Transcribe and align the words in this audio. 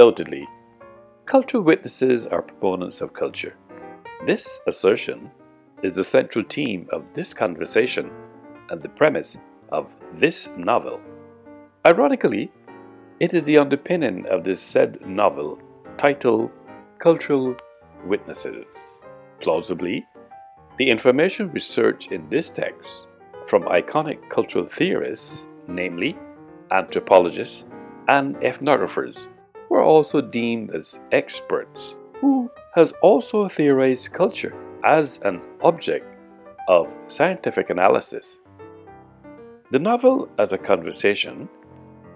Undoubtedly, 0.00 0.48
cultural 1.26 1.62
witnesses 1.62 2.24
are 2.24 2.40
proponents 2.40 3.02
of 3.02 3.12
culture. 3.12 3.54
This 4.24 4.58
assertion 4.66 5.30
is 5.82 5.94
the 5.94 6.04
central 6.04 6.42
theme 6.48 6.88
of 6.90 7.04
this 7.12 7.34
conversation 7.34 8.10
and 8.70 8.80
the 8.80 8.88
premise 8.88 9.36
of 9.68 9.94
this 10.14 10.48
novel. 10.56 11.02
Ironically, 11.86 12.50
it 13.20 13.34
is 13.34 13.44
the 13.44 13.58
underpinning 13.58 14.24
of 14.28 14.42
this 14.42 14.58
said 14.58 15.06
novel 15.06 15.58
titled 15.98 16.50
Cultural 16.98 17.54
Witnesses. 18.06 18.68
Plausibly, 19.40 20.06
the 20.78 20.88
information 20.88 21.50
researched 21.50 22.10
in 22.10 22.26
this 22.30 22.48
text 22.48 23.06
from 23.44 23.64
iconic 23.64 24.30
cultural 24.30 24.66
theorists, 24.66 25.46
namely 25.68 26.16
anthropologists 26.70 27.66
and 28.08 28.34
ethnographers, 28.36 29.26
were 29.70 29.82
also 29.82 30.20
deemed 30.20 30.74
as 30.74 31.00
experts 31.12 31.96
who 32.20 32.50
has 32.74 32.92
also 33.02 33.48
theorized 33.48 34.12
culture 34.12 34.54
as 34.84 35.18
an 35.24 35.40
object 35.62 36.06
of 36.68 36.88
scientific 37.06 37.70
analysis. 37.70 38.40
The 39.70 39.78
novel, 39.78 40.28
as 40.38 40.52
a 40.52 40.58
conversation, 40.58 41.48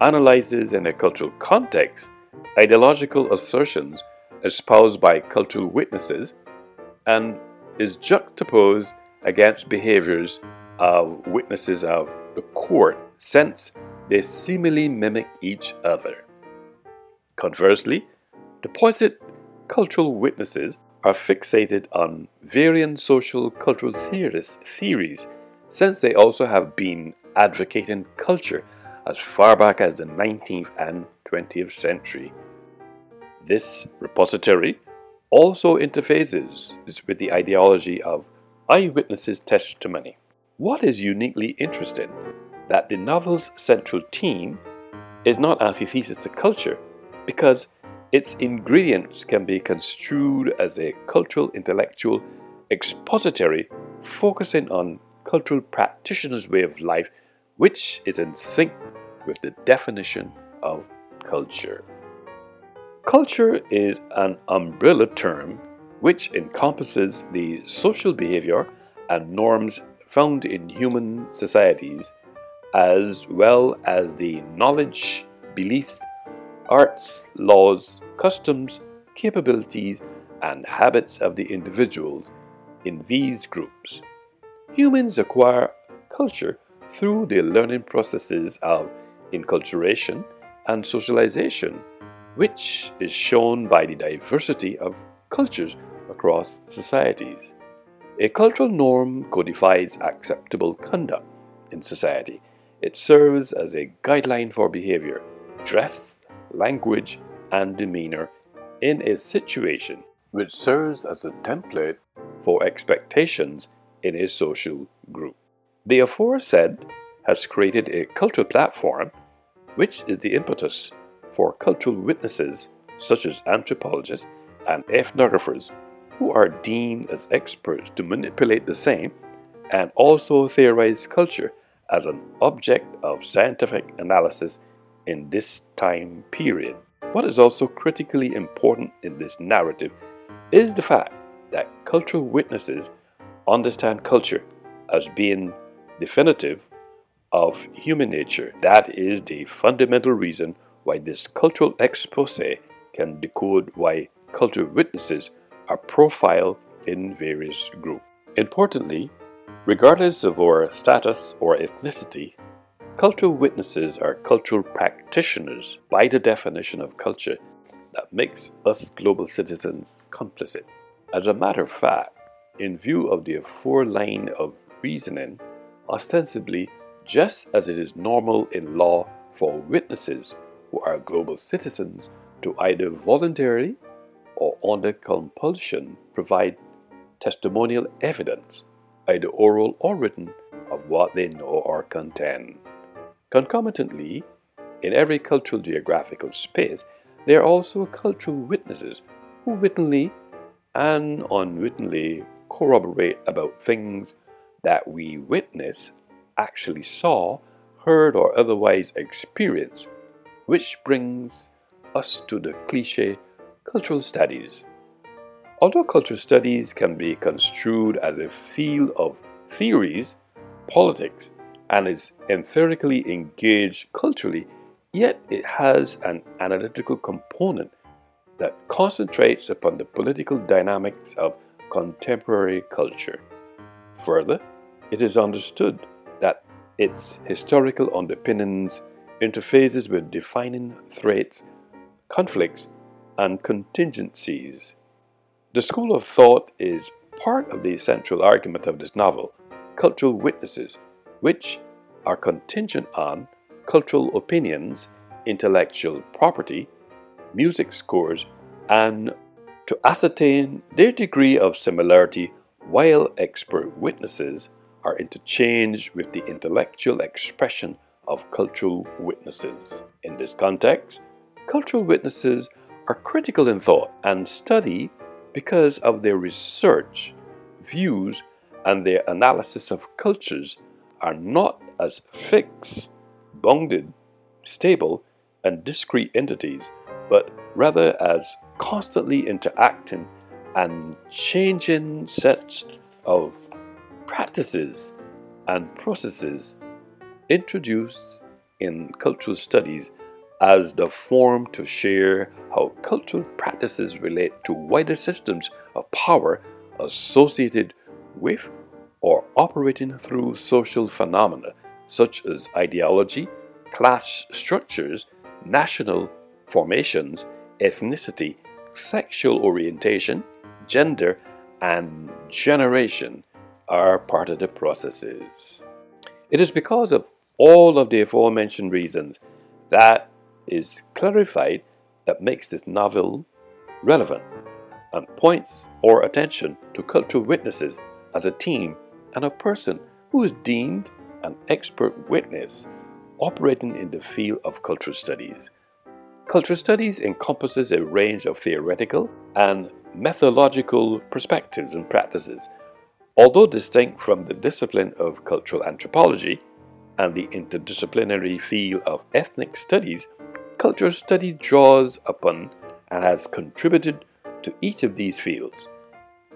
analyzes 0.01 0.73
in 0.73 0.87
a 0.87 0.93
cultural 0.93 1.31
context 1.39 2.11
ideological 2.59 3.33
assertions 3.33 4.03
espoused 4.45 5.01
by 5.01 5.21
cultural 5.21 5.67
witnesses 5.67 6.35
and 7.07 7.37
is 7.79 7.97
juxtaposed 7.97 8.95
against 9.25 9.69
behaviors 9.69 10.41
of 10.79 11.27
witnesses 11.29 11.85
of 11.85 12.09
the 12.35 12.43
court 12.55 12.99
since 13.17 13.73
they 14.11 14.21
seemingly 14.21 14.89
mimic 14.89 15.27
each 15.41 15.75
other. 15.85 16.24
Conversely, 17.37 18.07
the 18.63 18.69
posit 18.69 19.21
cultural 19.69 20.15
witnesses 20.15 20.79
are 21.03 21.13
fixated 21.13 21.87
on 21.93 22.29
variant 22.43 23.01
social 23.01 23.51
cultural 23.51 23.93
theorists' 23.93 24.59
theories 24.79 25.29
since 25.69 26.01
they 26.01 26.15
also 26.15 26.47
have 26.47 26.77
been 26.77 27.13
advocating 27.37 28.07
culture 28.17 28.65
as 29.07 29.19
far 29.19 29.57
back 29.57 29.81
as 29.81 29.95
the 29.95 30.05
19th 30.05 30.71
and 30.79 31.05
20th 31.31 31.73
century. 31.73 32.33
This 33.47 33.87
repository 34.01 34.79
also 35.31 35.77
interfaces 35.77 36.75
with 37.07 37.19
the 37.19 37.33
ideology 37.33 38.03
of 38.03 38.25
eyewitnesses' 38.69 39.41
testimony. 39.41 40.17
What 40.57 40.85
is 40.85 41.03
uniquely 41.03 41.57
interesting 41.59 42.11
that 42.69 42.89
the 42.89 42.97
novel's 42.97 43.51
central 43.57 44.03
theme 44.13 44.59
is 45.25 45.39
not 45.39 45.61
antithesis 45.61 46.17
to 46.19 46.29
culture 46.29 46.79
because 47.27 47.69
its 48.13 48.37
ingredients 48.39 49.25
can 49.25 49.45
be 49.45 49.59
construed 49.59 50.55
as 50.61 50.79
a 50.79 50.95
cultural 51.07 51.51
intellectual 51.53 52.23
expository 52.71 53.69
focusing 54.03 54.71
on 54.71 55.01
cultural 55.25 55.61
practitioners' 55.61 56.49
way 56.49 56.63
of 56.63 56.81
life, 56.81 57.11
which 57.57 58.03
is 58.05 58.19
in 58.19 58.35
sync 58.35 58.73
with 59.27 59.41
the 59.43 59.51
definition 59.65 60.31
of 60.63 60.85
culture. 61.25 61.83
Culture 63.07 63.61
is 63.71 64.01
an 64.17 64.39
umbrella 64.49 65.07
term 65.07 65.59
which 66.01 66.31
encompasses 66.33 67.25
the 67.33 67.63
social 67.65 68.13
behavior 68.13 68.69
and 69.09 69.31
norms 69.31 69.81
found 70.07 70.45
in 70.45 70.69
human 70.69 71.27
societies, 71.33 72.13
as 72.75 73.27
well 73.29 73.77
as 73.85 74.17
the 74.17 74.41
knowledge, 74.55 75.27
beliefs, 75.55 76.01
arts, 76.69 77.29
laws, 77.37 78.01
customs, 78.17 78.81
capabilities, 79.15 80.03
and 80.43 80.67
habits 80.67 81.19
of 81.19 81.37
the 81.37 81.45
individuals 81.45 82.31
in 82.85 83.05
these 83.09 83.47
groups. 83.47 84.03
Humans 84.75 85.19
acquire 85.19 85.71
culture 86.15 86.59
through 86.91 87.27
the 87.27 87.43
learning 87.43 87.83
processes 87.83 88.59
of 88.63 88.91
enculturation 89.33 90.25
and 90.69 90.85
socialization, 90.85 91.81
which 92.37 92.93
is 93.01 93.11
shown 93.11 93.69
by 93.69 93.87
the 93.87 93.95
diversity 93.95 94.79
of 94.79 94.95
cultures 95.31 95.77
across 96.11 96.61
societies. 96.69 97.55
A 98.21 98.29
cultural 98.29 98.69
norm 98.69 99.25
codifies 99.31 99.99
acceptable 100.01 100.75
conduct 100.75 101.27
in 101.73 101.83
society. 101.83 102.41
It 102.83 102.97
serves 102.97 103.53
as 103.53 103.75
a 103.75 103.93
guideline 104.05 104.53
for 104.53 104.69
behavior, 104.69 105.23
dress, 105.65 106.21
language, 106.55 107.19
and 107.53 107.77
demeanor 107.77 108.31
in 108.81 109.07
a 109.09 109.17
situation 109.17 110.03
which 110.33 110.55
serves 110.55 111.05
as 111.05 111.25
a 111.25 111.31
template 111.43 111.97
for 112.43 112.63
expectations 112.65 113.69
in 114.03 114.17
a 114.17 114.29
social 114.29 114.87
group. 115.13 115.37
The 115.87 116.01
aforesaid 116.01 116.85
has 117.27 117.47
created 117.47 117.89
a 117.89 118.07
cultural 118.07 118.47
platform 118.47 119.11
which 119.77 120.05
is 120.07 120.19
the 120.19 120.35
impetus 120.35 120.91
for 121.33 121.53
cultural 121.55 121.97
witnesses 121.97 122.69
such 122.99 123.27
as 123.27 123.43
anthropologists 123.47 124.27
and 124.69 124.85
ethnographers 124.87 125.71
who 126.19 126.31
are 126.31 126.49
deemed 126.49 127.11
as 127.11 127.27
experts 127.31 127.91
to 127.97 128.03
manipulate 128.03 128.67
the 128.67 128.75
same 128.75 129.13
and 129.71 129.91
also 129.97 130.49
theorize 130.49 131.07
culture 131.07 131.53
as 131.91 132.07
an 132.07 132.21
object 132.41 132.87
of 133.03 133.25
scientific 133.25 133.85
analysis 133.99 134.61
in 135.07 135.31
this 135.31 135.63
time 135.77 136.25
period. 136.31 136.77
What 137.13 137.25
is 137.25 137.39
also 137.39 137.67
critically 137.67 138.35
important 138.35 138.93
in 139.03 139.19
this 139.19 139.37
narrative 139.39 139.93
is 140.53 140.75
the 140.75 140.83
fact 140.83 141.13
that 141.51 141.71
cultural 141.85 142.25
witnesses 142.25 142.91
understand 143.47 144.03
culture 144.03 144.43
as 144.93 145.09
being 145.15 145.53
definitive 146.01 146.67
of 147.33 147.69
human 147.73 148.11
nature. 148.11 148.53
That 148.63 148.99
is 148.99 149.21
the 149.23 149.45
fundamental 149.45 150.13
reason 150.13 150.57
why 150.85 150.99
this 150.99 151.27
cultural 151.27 151.75
expose 151.81 152.41
can 152.93 153.21
decode 153.21 153.71
why 153.75 154.09
cultural 154.33 154.69
witnesses 154.69 155.31
are 155.69 155.77
profiled 155.77 156.57
in 156.87 157.15
various 157.15 157.71
groups. 157.81 158.05
Importantly, 158.37 159.11
regardless 159.67 160.25
of 160.25 160.39
our 160.39 160.71
status 160.71 161.35
or 161.41 161.57
ethnicity, 161.57 162.35
Cultural 162.97 163.33
witnesses 163.33 163.99
are 163.99 164.15
cultural 164.15 164.63
practitioners 164.63 165.79
by 165.91 166.07
the 166.07 166.21
definition 166.21 166.81
of 166.81 166.97
culture 166.97 167.37
that 167.93 168.13
makes 168.13 168.53
us 168.65 168.91
global 168.91 169.27
citizens 169.27 170.05
complicit. 170.11 170.63
As 171.13 171.27
a 171.27 171.35
matter 171.35 171.63
of 171.63 171.73
fact, 171.73 172.17
in 172.61 172.79
view 172.79 173.09
of 173.09 173.25
the 173.25 173.41
four 173.41 173.85
line 173.85 174.31
of 174.39 174.55
reasoning, 174.81 175.41
ostensibly 175.89 176.69
just 177.05 177.49
as 177.53 177.69
it 177.69 177.81
is 177.81 177.97
normal 177.97 178.47
in 178.53 178.79
law 178.79 179.09
for 179.33 179.59
witnesses 179.59 180.37
who 180.71 180.79
are 180.81 180.99
global 181.01 181.37
citizens 181.37 182.11
to 182.43 182.57
either 182.61 182.91
voluntarily 182.91 183.75
or 184.37 184.57
under 184.65 184.93
compulsion 184.93 185.97
provide 186.15 186.57
testimonial 187.19 187.89
evidence, 188.03 188.63
either 189.09 189.29
oral 189.29 189.75
or 189.81 189.97
written, 189.97 190.33
of 190.71 190.89
what 190.89 191.13
they 191.15 191.27
know 191.27 191.45
or 191.45 191.83
contend. 191.83 192.57
Concomitantly, 193.35 194.23
in 194.85 194.93
every 194.93 195.19
cultural 195.19 195.61
geographical 195.61 196.31
space, 196.31 196.85
there 197.27 197.41
are 197.41 197.45
also 197.45 197.85
cultural 197.85 198.37
witnesses 198.37 199.03
who 199.45 199.55
wittingly 199.55 200.13
and 200.77 201.25
unwittingly 201.29 202.25
corroborate 202.49 203.19
about 203.27 203.61
things 203.61 204.15
that 204.63 204.87
we 204.87 205.19
witness, 205.19 205.91
actually 206.39 206.85
saw, 206.85 207.41
heard, 207.85 208.15
or 208.15 208.39
otherwise 208.39 208.93
experienced, 208.95 209.89
which 210.47 210.79
brings 210.85 211.51
us 211.97 212.23
to 212.29 212.39
the 212.39 212.53
cliche 212.69 213.19
cultural 213.65 214.01
studies. 214.01 214.65
Although 215.61 215.83
cultural 215.83 216.19
studies 216.19 216.73
can 216.73 216.95
be 216.95 217.17
construed 217.17 217.97
as 217.97 218.19
a 218.19 218.31
field 218.31 218.93
of 218.95 219.17
theories, 219.51 220.19
politics, 220.69 221.33
and 221.75 221.89
is 221.89 222.13
empirically 222.31 223.05
engaged 223.13 223.93
culturally, 223.93 224.47
yet 224.93 225.19
it 225.29 225.45
has 225.45 225.99
an 226.05 226.23
analytical 226.39 226.97
component 226.97 227.71
that 228.39 228.57
concentrates 228.69 229.51
upon 229.51 229.77
the 229.77 229.85
political 229.85 230.39
dynamics 230.39 231.15
of 231.19 231.35
contemporary 231.73 232.63
culture. 232.71 233.19
Further, 234.05 234.39
it 234.93 235.03
is 235.03 235.17
understood 235.17 235.81
that 236.21 236.45
its 236.79 237.19
historical 237.25 237.91
underpinnings 237.97 238.81
interfaces 239.21 239.89
with 239.89 240.13
defining 240.13 240.77
threats, 240.93 241.43
conflicts, 242.09 242.69
and 243.19 243.43
contingencies. 243.43 244.75
The 245.55 245.63
school 245.63 245.93
of 245.95 246.05
thought 246.05 246.53
is 246.61 246.91
part 247.21 247.53
of 247.53 247.65
the 247.65 247.77
central 247.79 248.23
argument 248.23 248.69
of 248.69 248.79
this 248.79 248.95
novel, 248.95 249.33
Cultural 249.75 250.13
Witnesses, 250.13 250.79
which 251.25 251.59
are 252.05 252.19
contingent 252.19 252.87
on 252.95 253.27
cultural 253.65 254.15
opinions, 254.15 254.89
intellectual 255.25 256.03
property, 256.13 256.69
music 257.33 257.73
scores, 257.73 258.27
and 258.69 259.11
to 259.67 259.79
ascertain 259.85 260.63
their 260.77 260.93
degree 260.93 261.39
of 261.39 261.57
similarity 261.57 262.31
while 262.69 263.09
expert 263.17 263.75
witnesses 263.79 264.51
are 264.85 264.99
interchanged 264.99 265.95
with 265.95 266.13
the 266.13 266.23
intellectual 266.27 267.01
expression 267.01 267.75
of 268.07 268.31
cultural 268.31 268.87
witnesses. 269.01 269.83
In 270.03 270.19
this 270.19 270.35
context, 270.35 271.01
cultural 271.47 271.85
witnesses 271.85 272.51
are 272.89 272.97
critical 272.97 273.49
in 273.49 273.61
thought 273.61 273.91
and 274.03 274.29
study 274.29 274.91
because 275.33 275.79
of 275.79 276.03
their 276.03 276.19
research, 276.19 277.15
views, 277.63 278.23
and 278.67 278.87
their 278.87 279.03
analysis 279.09 279.71
of 279.71 279.89
cultures 279.97 280.59
are 281.05 281.15
not 281.15 281.63
as 281.79 282.01
fixed, 282.15 282.89
bounded, 283.35 283.93
stable, 284.43 285.05
and 285.45 285.63
discrete 285.63 286.11
entities, 286.15 286.71
but 287.11 287.31
rather 287.55 287.95
as 288.03 288.37
constantly 288.57 289.29
interacting 289.29 290.09
and 290.57 290.97
changing 291.11 292.07
sets 292.07 292.65
of 293.05 293.35
practices 294.07 294.95
and 295.47 295.73
processes 295.75 296.57
introduced 297.29 298.23
in 298.61 298.91
cultural 298.99 299.37
studies 299.37 299.91
as 300.41 300.73
the 300.73 300.89
form 300.89 301.47
to 301.49 301.67
share 301.67 302.33
how 302.55 302.73
cultural 302.81 303.25
practices 303.37 304.01
relate 304.01 304.33
to 304.45 304.55
wider 304.55 304.97
systems 304.97 305.51
of 305.75 305.91
power 305.91 306.41
associated 306.81 307.75
with 308.17 308.51
or 309.05 309.23
operating 309.37 309.99
through 309.99 310.35
social 310.35 310.89
phenomena 310.89 311.51
such 311.89 312.25
as 312.25 312.49
ideology, 312.57 313.29
class 313.71 314.25
structures, 314.33 315.05
national 315.45 316.09
formations, 316.47 317.27
ethnicity, 317.61 318.35
sexual 318.73 319.41
orientation, 319.41 320.25
gender, 320.67 321.19
and 321.61 322.11
generation 322.31 323.23
are 323.69 323.99
part 323.99 324.31
of 324.31 324.39
the 324.39 324.49
processes. 324.49 325.63
It 326.31 326.41
is 326.41 326.51
because 326.51 326.91
of 326.91 327.05
all 327.37 327.79
of 327.79 327.91
the 327.91 328.01
aforementioned 328.01 328.73
reasons 328.73 329.19
that 329.69 330.09
is 330.47 330.83
clarified 330.95 331.63
that 332.07 332.23
makes 332.23 332.49
this 332.49 332.67
novel 332.67 333.27
relevant 333.83 334.23
and 334.95 335.07
points 335.19 335.69
our 335.85 336.05
attention 336.05 336.57
to 336.73 336.83
cultural 336.83 337.23
witnesses 337.23 337.79
as 338.15 338.25
a 338.25 338.31
team 338.31 338.75
and 339.15 339.25
a 339.25 339.31
person 339.31 339.81
who 340.11 340.25
is 340.25 340.33
deemed 340.43 340.91
an 341.23 341.35
expert 341.49 342.09
witness 342.11 342.69
operating 343.19 343.77
in 343.77 343.91
the 343.91 344.01
field 344.01 344.39
of 344.45 344.63
cultural 344.63 344.95
studies. 344.95 345.51
Cultural 346.27 346.57
studies 346.57 347.01
encompasses 347.01 347.73
a 347.73 347.85
range 347.85 348.27
of 348.27 348.39
theoretical 348.39 349.11
and 349.37 349.71
methodological 349.95 351.01
perspectives 351.11 351.75
and 351.75 351.89
practices. 351.89 352.49
Although 353.17 353.47
distinct 353.47 354.01
from 354.01 354.25
the 354.25 354.35
discipline 354.35 354.93
of 354.99 355.25
cultural 355.25 355.65
anthropology 355.65 356.41
and 356.99 357.15
the 357.15 357.29
interdisciplinary 357.29 358.41
field 358.41 358.83
of 358.87 359.03
ethnic 359.15 359.57
studies, 359.57 360.09
cultural 360.59 360.93
studies 360.93 361.37
draws 361.39 361.99
upon 362.07 362.51
and 362.89 363.05
has 363.05 363.27
contributed 363.27 364.05
to 364.43 364.55
each 364.61 364.83
of 364.83 364.97
these 364.97 365.21
fields. 365.21 365.69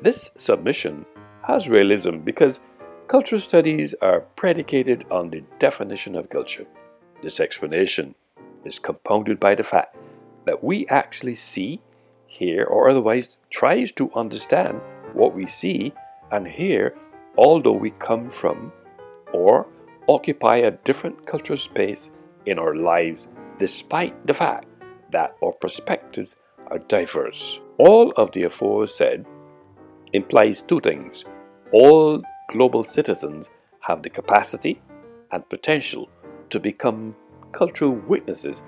This 0.03 0.31
submission 0.37 1.05
has 1.43 1.69
realism 1.69 2.19
because 2.19 2.61
cultural 3.09 3.41
studies 3.41 3.95
are 4.03 4.21
predicated 4.37 5.07
on 5.11 5.31
the 5.31 5.43
definition 5.59 6.15
of 6.15 6.29
culture. 6.29 6.67
This 7.23 7.41
explanation 7.41 8.15
is 8.65 8.79
compounded 8.79 9.41
by 9.41 9.55
the 9.55 9.63
fact 9.63 9.97
that 10.45 10.63
we 10.63 10.87
actually 10.89 11.35
see, 11.35 11.81
hear, 12.27 12.65
or 12.65 12.91
otherwise 12.91 13.39
tries 13.51 13.93
to 13.93 14.13
understand 14.15 14.81
what 15.15 15.35
we 15.35 15.47
see 15.47 15.93
and 16.31 16.47
hear, 16.47 16.95
although 17.39 17.73
we 17.73 17.91
come 17.93 18.29
from 18.29 18.71
or 19.33 19.67
occupy 20.07 20.59
a 20.59 20.71
different 20.71 21.27
cultural 21.27 21.59
space 21.59 22.11
in 22.45 22.59
our 22.59 22.75
lives, 22.75 23.27
despite 23.59 24.27
the 24.27 24.35
fact 24.35 24.67
that 25.13 25.35
our 25.43 25.53
perspectives 25.53 26.37
are 26.67 26.79
diverse. 26.81 27.61
All 27.79 28.13
of 28.19 28.33
the 28.33 28.43
aforesaid 28.43 29.25
implies 30.13 30.63
two 30.63 30.81
things. 30.81 31.25
All 31.73 32.23
global 32.49 32.83
citizens 32.83 33.51
have 33.81 34.03
the 34.03 34.11
capacity 34.11 34.81
and 35.31 35.49
potential 35.49 36.09
to 36.51 36.59
become 36.59 37.15
cultural 37.53 37.93
witnesses, 37.93 38.63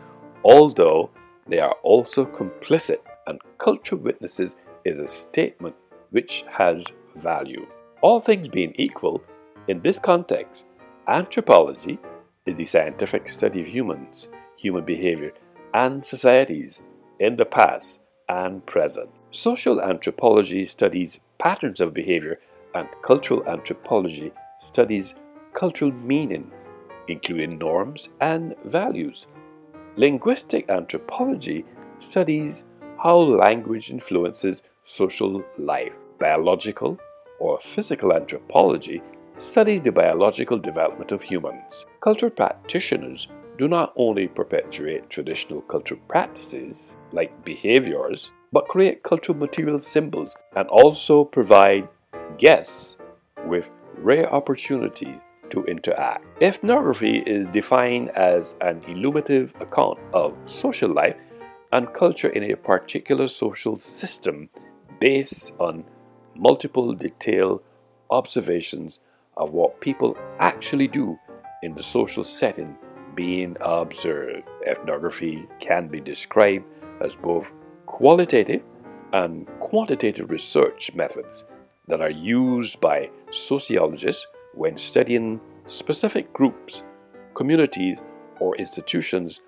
although 0.44 1.10
they 1.48 1.58
are 1.58 1.74
also 1.82 2.24
complicit, 2.24 2.98
and 3.26 3.40
cultural 3.58 4.00
witnesses 4.00 4.56
is 4.84 4.98
a 4.98 5.08
statement 5.08 5.74
which 6.10 6.44
has 6.50 6.84
value. 7.16 7.66
All 8.02 8.20
things 8.20 8.48
being 8.48 8.72
equal, 8.76 9.22
in 9.68 9.80
this 9.82 9.98
context, 9.98 10.66
anthropology 11.08 11.98
is 12.46 12.56
the 12.56 12.64
scientific 12.64 13.28
study 13.28 13.60
of 13.60 13.66
humans, 13.66 14.28
human 14.56 14.84
behavior, 14.84 15.32
and 15.74 16.04
societies 16.04 16.82
in 17.18 17.36
the 17.36 17.44
past 17.44 18.00
and 18.28 18.64
present. 18.66 19.10
Social 19.30 19.80
anthropology 19.80 20.64
studies 20.64 21.20
patterns 21.38 21.80
of 21.80 21.94
behavior, 21.94 22.38
and 22.74 22.88
cultural 23.02 23.46
anthropology 23.48 24.32
studies 24.60 25.14
cultural 25.54 25.92
meaning 25.92 26.50
including 27.10 27.58
norms 27.58 28.08
and 28.20 28.54
values. 28.64 29.26
Linguistic 29.96 30.68
anthropology 30.70 31.64
studies 31.98 32.64
how 33.02 33.16
language 33.16 33.90
influences 33.90 34.62
social 34.84 35.42
life. 35.58 35.92
Biological 36.18 36.98
or 37.38 37.58
physical 37.62 38.12
anthropology 38.12 39.02
studies 39.38 39.80
the 39.80 39.90
biological 39.90 40.58
development 40.58 41.12
of 41.12 41.22
humans. 41.22 41.86
Cultural 42.00 42.30
practitioners 42.30 43.28
do 43.58 43.68
not 43.68 43.92
only 43.96 44.28
perpetuate 44.28 45.08
traditional 45.10 45.62
cultural 45.62 46.00
practices 46.08 46.94
like 47.12 47.44
behaviors, 47.44 48.30
but 48.52 48.68
create 48.68 49.02
cultural 49.02 49.36
material 49.36 49.80
symbols 49.80 50.34
and 50.56 50.68
also 50.68 51.24
provide 51.24 51.88
guests 52.38 52.96
with 53.46 53.70
rare 53.98 54.32
opportunities 54.32 55.18
to 55.50 55.64
interact. 55.64 56.24
Ethnography 56.42 57.22
is 57.26 57.46
defined 57.48 58.10
as 58.10 58.54
an 58.60 58.80
illuminative 58.82 59.52
account 59.60 59.98
of 60.12 60.34
social 60.46 60.92
life 60.92 61.16
and 61.72 61.92
culture 61.92 62.28
in 62.28 62.50
a 62.50 62.56
particular 62.56 63.28
social 63.28 63.78
system 63.78 64.48
based 65.00 65.52
on 65.58 65.84
multiple 66.36 66.94
detailed 66.94 67.62
observations 68.10 68.98
of 69.36 69.50
what 69.52 69.80
people 69.80 70.16
actually 70.38 70.88
do 70.88 71.18
in 71.62 71.74
the 71.74 71.82
social 71.82 72.24
setting 72.24 72.76
being 73.14 73.56
observed. 73.60 74.48
Ethnography 74.66 75.46
can 75.58 75.88
be 75.88 76.00
described 76.00 76.64
as 77.00 77.14
both 77.16 77.52
qualitative 77.86 78.62
and 79.12 79.46
quantitative 79.58 80.30
research 80.30 80.92
methods 80.94 81.44
that 81.90 82.00
are 82.00 82.10
used 82.10 82.80
by 82.80 83.10
sociologists 83.30 84.26
when 84.54 84.76
studying 84.76 85.40
specific 85.66 86.32
groups, 86.32 86.82
communities, 87.34 88.00
or 88.40 88.56
institutions 88.56 89.40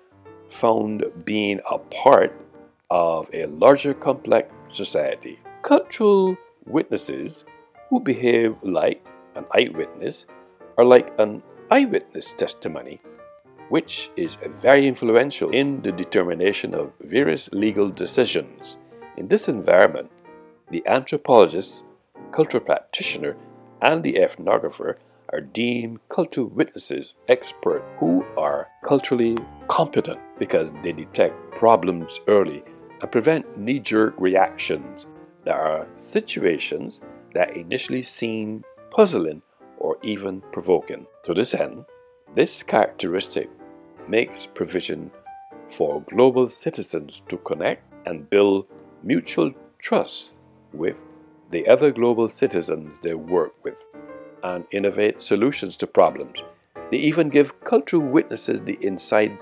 found 0.49 1.03
being 1.25 1.59
a 1.69 1.77
part 1.79 2.33
of 2.89 3.29
a 3.33 3.47
larger 3.47 3.93
complex 3.93 4.53
society. 4.71 5.39
Cultural 5.63 6.37
witnesses 6.65 7.43
who 7.89 7.99
behave 7.99 8.55
like 8.61 9.05
an 9.35 9.45
eyewitness 9.51 10.25
are 10.77 10.85
like 10.85 11.11
an 11.19 11.41
eyewitness 11.71 12.33
testimony, 12.33 13.01
which 13.69 14.11
is 14.15 14.37
very 14.61 14.87
influential 14.87 15.49
in 15.49 15.81
the 15.81 15.91
determination 15.91 16.73
of 16.73 16.91
various 17.01 17.49
legal 17.51 17.89
decisions. 17.89 18.77
In 19.17 19.27
this 19.27 19.47
environment, 19.47 20.11
the 20.69 20.85
anthropologist, 20.87 21.83
cultural 22.33 22.63
practitioner, 22.63 23.35
and 23.81 24.03
the 24.03 24.13
ethnographer 24.13 24.95
are 25.31 25.41
deemed 25.41 25.99
cultural 26.09 26.47
witnesses 26.47 27.15
experts 27.27 27.85
who 27.99 28.23
are 28.37 28.67
culturally 28.83 29.37
competent 29.67 30.19
because 30.37 30.69
they 30.83 30.91
detect 30.91 31.35
problems 31.55 32.19
early 32.27 32.63
and 33.01 33.11
prevent 33.11 33.57
knee 33.57 33.79
jerk 33.79 34.13
reactions. 34.17 35.05
There 35.43 35.55
are 35.55 35.87
situations 35.95 37.01
that 37.33 37.55
initially 37.57 38.01
seem 38.01 38.63
puzzling 38.91 39.41
or 39.77 39.97
even 40.03 40.41
provoking. 40.51 41.05
To 41.23 41.33
this 41.33 41.53
end, 41.53 41.85
this 42.35 42.63
characteristic 42.63 43.49
makes 44.07 44.45
provision 44.45 45.11
for 45.69 46.01
global 46.01 46.47
citizens 46.47 47.21
to 47.29 47.37
connect 47.37 47.83
and 48.05 48.29
build 48.29 48.67
mutual 49.01 49.51
trust 49.79 50.39
with 50.73 50.95
the 51.53 51.67
other 51.67 51.91
global 51.91 52.27
citizens 52.27 52.99
they 52.99 53.13
work 53.13 53.53
with 53.63 53.85
and 54.43 54.65
innovate 54.71 55.21
solutions 55.21 55.77
to 55.77 55.87
problems. 55.87 56.43
They 56.91 56.97
even 56.97 57.29
give 57.29 57.63
cultural 57.63 58.03
witnesses 58.05 58.59
the 58.61 58.77
inside 58.81 59.37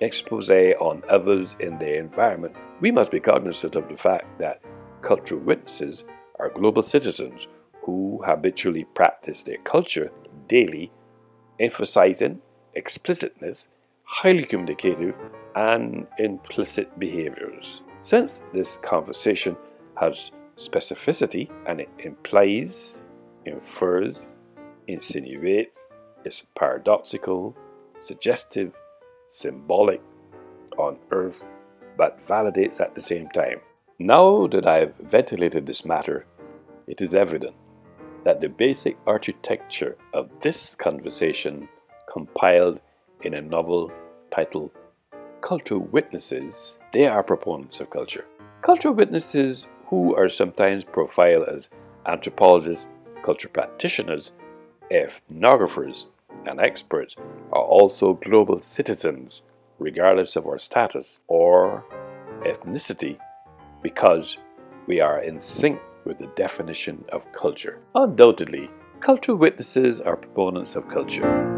expose 0.00 0.50
on 0.50 1.02
others 1.08 1.56
in 1.60 1.78
their 1.78 1.94
environment, 1.94 2.54
we 2.80 2.90
must 2.92 3.10
be 3.10 3.20
cognizant 3.20 3.76
of 3.76 3.88
the 3.88 3.96
fact 3.96 4.38
that 4.38 4.62
cultural 5.02 5.40
witnesses 5.40 6.04
are 6.38 6.50
global 6.50 6.82
citizens 6.82 7.48
who 7.82 8.22
habitually 8.24 8.84
practice 8.94 9.42
their 9.42 9.58
culture 9.64 10.10
daily, 10.46 10.92
emphasizing 11.58 12.40
explicitness, 12.74 13.68
highly 14.04 14.44
communicative, 14.44 15.14
and 15.56 16.06
implicit 16.18 16.96
behaviors. 16.98 17.82
Since 18.00 18.42
this 18.52 18.78
conversation 18.82 19.56
has 19.96 20.30
specificity 20.58 21.50
and 21.66 21.80
it 21.80 21.88
implies, 22.00 23.02
infers, 23.44 24.36
insinuates, 24.86 25.88
is 26.24 26.42
paradoxical, 26.56 27.56
suggestive, 27.96 28.72
symbolic, 29.28 30.02
on 30.76 30.98
earth, 31.10 31.44
but 31.96 32.24
validates 32.26 32.80
at 32.80 32.94
the 32.94 33.00
same 33.00 33.28
time. 33.30 33.60
Now 33.98 34.46
that 34.48 34.66
I 34.66 34.78
have 34.78 34.94
ventilated 34.96 35.66
this 35.66 35.84
matter, 35.84 36.24
it 36.86 37.00
is 37.00 37.14
evident 37.14 37.54
that 38.24 38.40
the 38.40 38.48
basic 38.48 38.96
architecture 39.06 39.96
of 40.12 40.30
this 40.40 40.74
conversation, 40.74 41.68
compiled 42.12 42.80
in 43.22 43.34
a 43.34 43.40
novel 43.40 43.92
titled 44.30 44.70
Cultural 45.40 45.80
Witnesses, 45.80 46.78
they 46.92 47.06
are 47.06 47.22
proponents 47.22 47.80
of 47.80 47.90
culture. 47.90 48.24
Cultural 48.62 48.94
witnesses, 48.94 49.66
who 49.88 50.14
are 50.14 50.28
sometimes 50.28 50.84
profiled 50.84 51.48
as 51.48 51.70
anthropologists, 52.06 52.88
culture 53.24 53.48
practitioners, 53.48 54.32
ethnographers, 54.92 56.06
and 56.46 56.60
experts, 56.60 57.16
are 57.52 57.62
also 57.62 58.14
global 58.14 58.60
citizens, 58.60 59.42
regardless 59.78 60.36
of 60.36 60.46
our 60.46 60.58
status 60.58 61.18
or 61.28 61.84
ethnicity, 62.42 63.18
because 63.82 64.38
we 64.86 65.00
are 65.00 65.22
in 65.22 65.40
sync 65.40 65.80
with 66.04 66.18
the 66.18 66.30
definition 66.36 67.04
of 67.12 67.30
culture. 67.32 67.78
Undoubtedly, 67.94 68.70
cultural 69.00 69.36
witnesses 69.36 70.00
are 70.00 70.16
proponents 70.16 70.76
of 70.76 70.88
culture. 70.88 71.57